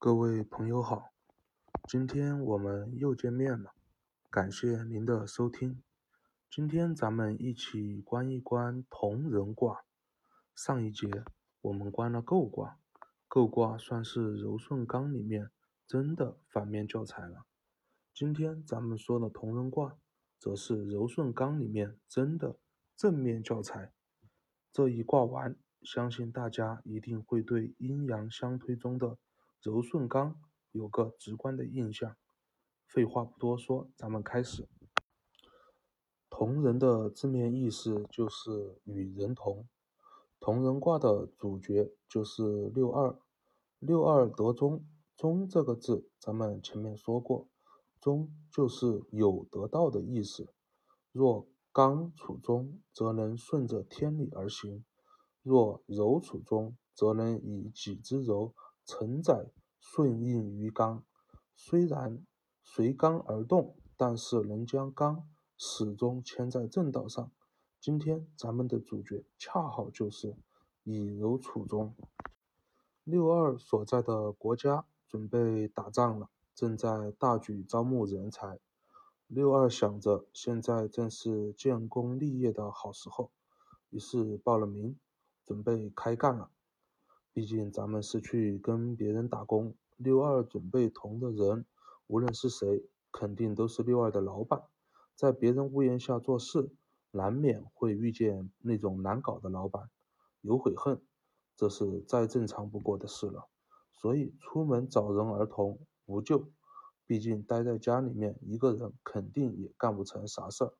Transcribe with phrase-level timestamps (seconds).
[0.00, 1.10] 各位朋友好，
[1.88, 3.72] 今天我们又见面了，
[4.30, 5.82] 感谢您的收听。
[6.48, 9.82] 今天咱们一起观一观同人卦。
[10.54, 11.24] 上一节
[11.62, 12.78] 我们观了姤卦，
[13.28, 15.50] 姤卦算是柔顺刚里面
[15.84, 17.46] 真的反面教材了。
[18.14, 19.96] 今天咱们说的同人卦，
[20.38, 22.56] 则是柔顺刚里面真的
[22.96, 23.92] 正面教材。
[24.72, 29.18] 这一卦完，相信大家一定会对阴阳相推中的。
[29.60, 30.40] 柔顺刚
[30.72, 32.16] 有个直观的印象。
[32.86, 34.68] 废话不多说，咱们开始。
[36.30, 39.68] 同人的字面意思就是与人同。
[40.40, 43.18] 同人卦的主角就是六二，
[43.80, 44.86] 六二得中。
[45.16, 47.48] 中这个字，咱们前面说过，
[48.00, 50.54] 中就是有得到的意思。
[51.10, 54.84] 若刚处中，则能顺着天理而行；
[55.42, 58.54] 若柔处中，则能以己之柔。
[58.88, 61.04] 承载顺应于刚，
[61.54, 62.24] 虽然
[62.62, 67.30] 随刚而动，但是能将刚始终牵在正道上。
[67.78, 70.34] 今天咱们的主角恰好就是
[70.84, 71.94] 以柔处中。
[73.04, 78.58] 六二所在的国家准备打仗了，正在大举招募人才。
[79.26, 83.30] 六二想着现在正是建功立业的好时候，
[83.90, 84.98] 于是报了名，
[85.44, 86.50] 准备开干了。
[87.38, 91.64] 毕竟咱们是去跟别人打工，六二准备同的人，
[92.08, 94.60] 无论是谁，肯定都是六二的老板。
[95.14, 96.68] 在别人屋檐下做事，
[97.12, 99.88] 难免会遇见那种难搞的老板，
[100.40, 101.00] 有悔恨，
[101.54, 103.48] 这是再正常不过的事了。
[103.94, 106.50] 所以出门找人儿同无救，
[107.06, 110.74] 毕竟待在家里面一个人，肯定也干不成啥事儿。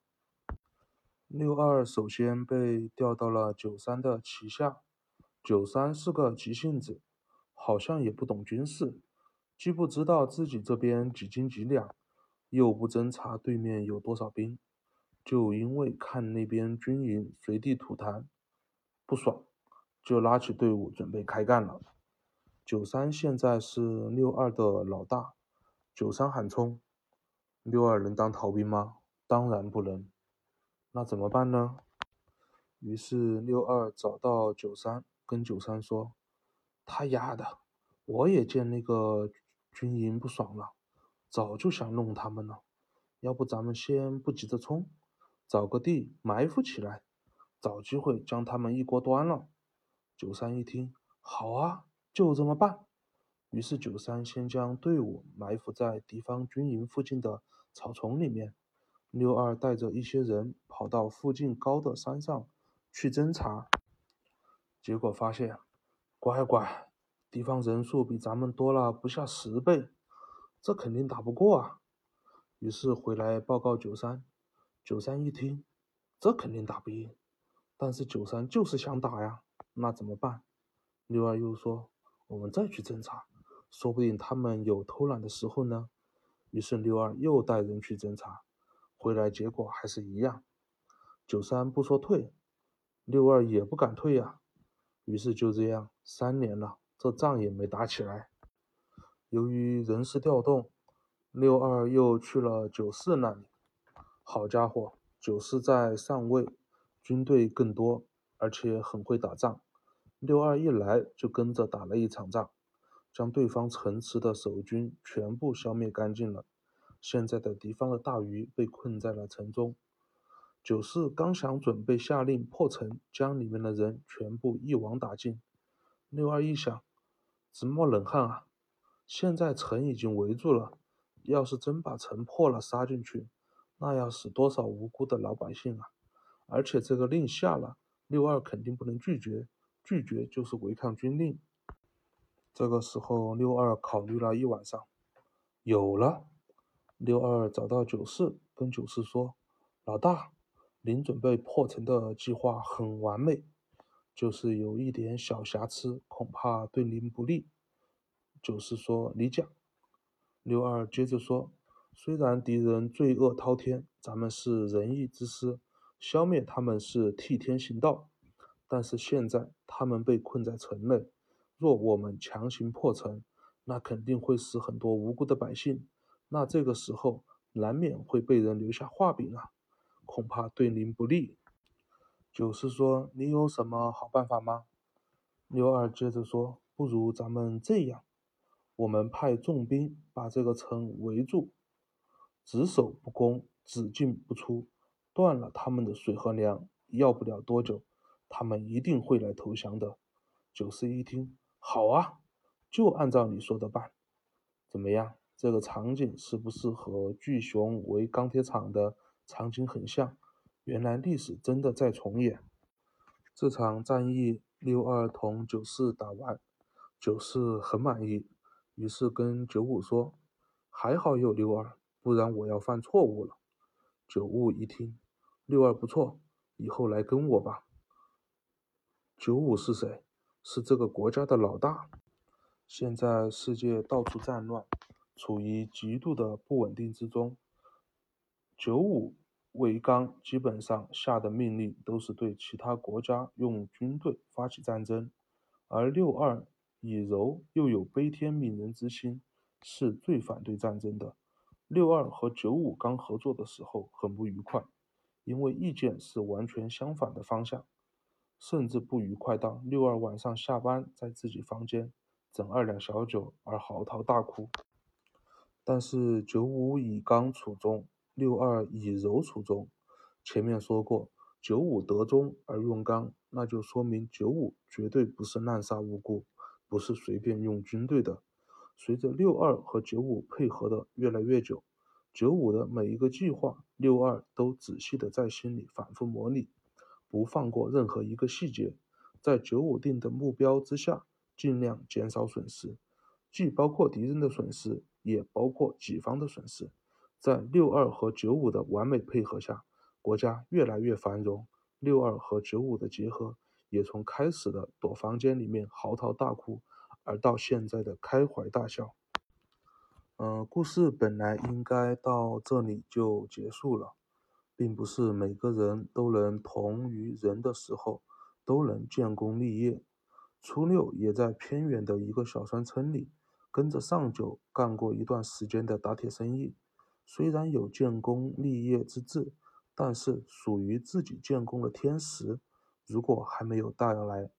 [1.29, 4.81] 六二首先被调到了九三的旗下。
[5.43, 7.01] 九三是个急性子，
[7.55, 8.99] 好像也不懂军事，
[9.57, 11.95] 既不知道自己这边几斤几两，
[12.49, 14.59] 又不侦查对面有多少兵，
[15.23, 18.25] 就因为看那边军营随地吐痰，
[19.05, 19.43] 不爽，
[20.03, 21.81] 就拉起队伍准备开干了。
[22.65, 25.33] 九三现在是六二的老大，
[25.95, 26.79] 九三喊冲，
[27.63, 28.97] 六二能当逃兵吗？
[29.25, 30.07] 当然不能。
[30.91, 31.79] 那怎么办呢？
[32.79, 35.03] 于是六二找到九三。
[35.29, 36.13] 跟九三说
[36.87, 37.59] ：“他丫的，
[38.05, 39.29] 我也见那个
[39.71, 40.71] 军营不爽了，
[41.29, 42.63] 早就想弄他们了。
[43.19, 44.89] 要不咱们先不急着冲，
[45.47, 47.03] 找个地埋伏起来，
[47.61, 49.47] 找机会将他们一锅端了。”
[50.17, 52.79] 九三一听，好啊，就这么办。
[53.51, 57.43] 于是九三先将队伍埋伏在敌方军营附近的
[57.75, 58.55] 草丛里面，
[59.11, 62.47] 六二带着一些人跑到附近高的山上
[62.91, 63.69] 去侦查。
[64.81, 65.57] 结果发现，
[66.19, 66.89] 乖乖，
[67.29, 69.89] 敌方人数比咱们多了不下十倍，
[70.61, 71.79] 这肯定打不过啊。
[72.59, 74.23] 于是回来报告九三，
[74.83, 75.63] 九三一听，
[76.19, 77.15] 这肯定打不赢。
[77.77, 79.41] 但是九三就是想打呀，
[79.73, 80.43] 那怎么办？
[81.07, 81.89] 六二又说，
[82.27, 83.25] 我们再去侦查，
[83.69, 85.89] 说不定他们有偷懒的时候呢。
[86.51, 88.41] 于是六二又带人去侦查，
[88.97, 90.43] 回来结果还是一样。
[91.27, 92.33] 九三不说退，
[93.05, 94.39] 六二也不敢退呀。
[95.09, 98.29] 于是就这样，三年了，这仗也没打起来。
[99.29, 100.69] 由于人事调动，
[101.31, 103.47] 六二又去了九四那里。
[104.21, 106.47] 好家伙，九四在上位，
[107.01, 108.05] 军队更多，
[108.37, 109.59] 而且很会打仗。
[110.19, 112.51] 六二一来就跟着打了一场仗，
[113.11, 116.45] 将对方城池的守军全部消灭干净了。
[117.01, 119.75] 现在的敌方的大鱼被困在了城中。
[120.63, 125.41] 九四刚想准备下令破城，将里面的人全部一网打尽。
[126.09, 126.83] 六二一想，
[127.51, 128.45] 直冒冷汗啊！
[129.07, 130.77] 现在城已经围住了，
[131.23, 133.27] 要是真把城破了杀进去，
[133.77, 135.87] 那要死多少无辜的老百姓啊！
[136.45, 137.77] 而且这个令下了，
[138.07, 139.47] 六二肯定不能拒绝，
[139.83, 141.39] 拒绝就是违抗军令。
[142.53, 144.83] 这个时候，六二考虑了一晚上，
[145.63, 146.25] 有了。
[146.97, 149.35] 六二找到九四，跟九四说
[149.85, 150.31] ：“老大。”
[150.81, 153.43] 您准备破城的计划很完美，
[154.15, 157.47] 就是有一点小瑕疵，恐怕对您不利。
[158.41, 159.45] 就是说：“你讲。”
[160.43, 161.51] 刘二接着说
[161.93, 165.59] ：“虽然敌人罪恶滔天，咱们是仁义之师，
[165.99, 168.09] 消灭他们是替天行道，
[168.65, 171.09] 但是现在他们被困在城内，
[171.57, 173.21] 若我们强行破城，
[173.65, 175.85] 那肯定会死很多无辜的百姓，
[176.29, 179.51] 那这个时候难免会被人留下画柄啊。”
[180.09, 181.37] 恐怕对您不利。
[182.33, 184.65] 九四说：“你有什么好办法吗？”
[185.47, 188.03] 六二接着说：“不如咱们这样，
[188.75, 191.51] 我们派重兵把这个城围住，
[192.43, 194.67] 只守不攻，只进不出，
[195.13, 196.67] 断了他们的水和粮。
[196.87, 197.83] 要不了多久，
[198.27, 199.99] 他们一定会来投降的。
[200.51, 202.17] 九四一听，好啊，
[202.71, 203.91] 就按照你说的办。
[204.67, 205.13] 怎么样？
[205.37, 208.95] 这个场景是不是和巨熊围钢铁厂的
[209.29, 210.17] 场景很像？
[210.63, 212.43] 原来历史真的在重演。
[213.35, 216.39] 这场战役，六二同九四打完，
[216.99, 218.25] 九四很满意。
[218.73, 220.15] 于是跟九五说
[220.71, 223.37] ：“还好有六二，不然我要犯错误了。”
[224.09, 224.97] 九五一听，
[225.45, 226.19] 六二不错，
[226.57, 227.65] 以后来跟我吧。
[229.15, 230.01] 九五是谁？
[230.41, 231.87] 是这个国家的老大。
[232.67, 234.65] 现在世界到处战乱，
[235.15, 237.37] 处于极度的不稳定之中。
[238.59, 239.15] 九五
[239.53, 245.09] 为刚基本上下的命令都是对其他国家用军队发起战争，
[245.67, 246.45] 而六二。
[246.81, 249.21] 以柔又有悲天悯人之心，
[249.61, 251.13] 是最反对战争的。
[251.67, 254.63] 六二和九五刚合作的时候很不愉快，
[255.25, 257.65] 因为意见是完全相反的方向，
[258.39, 261.91] 甚至不愉快到六二晚上下班在自己房间
[262.31, 264.49] 整二两小酒而嚎啕大哭。
[265.65, 267.85] 但是九五以刚处中，
[268.19, 269.69] 六二以柔处中。
[270.23, 271.09] 前面说过，
[271.41, 276.25] 九五得中而用刚，那就说明九五绝对不是滥杀无辜。
[276.67, 278.21] 不是随便用军队的。
[278.77, 281.63] 随着六二和九五配合的越来越久，
[282.13, 286.47] 九五的每一个计划，六二都仔细的在心里反复模拟，
[287.09, 288.75] 不放过任何一个细节，
[289.19, 292.77] 在九五定的目标之下，尽量减少损失，
[293.31, 296.69] 既包括敌人的损失，也包括己方的损失。
[297.19, 299.63] 在六二和九五的完美配合下，
[300.01, 301.47] 国家越来越繁荣。
[301.79, 303.37] 六二和九五的结合。
[303.71, 306.59] 也从开始的躲房间里面嚎啕大哭，
[307.03, 308.95] 而到现在的开怀大笑。
[310.17, 313.93] 嗯，故事本来应该到这里就结束了，
[314.55, 318.01] 并不是每个人都能同于人的时候
[318.43, 319.83] 都能建功立业。
[320.41, 323.11] 初六也在偏远的一个小山村里，
[323.51, 326.55] 跟着上九干过一段时间的打铁生意。
[327.11, 329.33] 虽然有建功立业之志，
[329.73, 332.39] 但是属于自己建功的天时。
[332.85, 334.29] 如果还没有到来，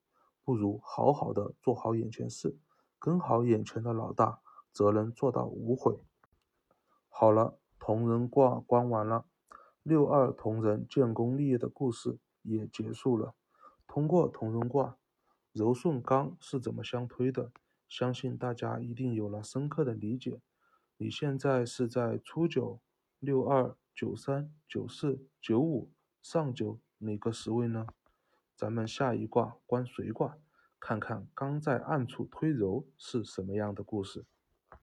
[0.45, 2.57] 不如好好的做好眼前事，
[3.01, 4.41] 跟好眼前的老大，
[4.73, 5.99] 则能做到无悔。
[7.09, 9.27] 好了，同人卦观完了，
[9.83, 13.35] 六二同人建功立业的故事也结束了。
[13.89, 14.97] 通过同人卦，
[15.51, 17.51] 柔顺刚是怎么相推的？
[17.89, 20.41] 相信大家一定有了深刻的理解。
[21.03, 22.79] 你现在是在初九、
[23.21, 27.87] 六二、九三、九四、九五、上九哪个十位呢？
[28.55, 30.37] 咱们下一卦观随卦，
[30.79, 34.27] 看看刚在暗处推柔是什么样的故事。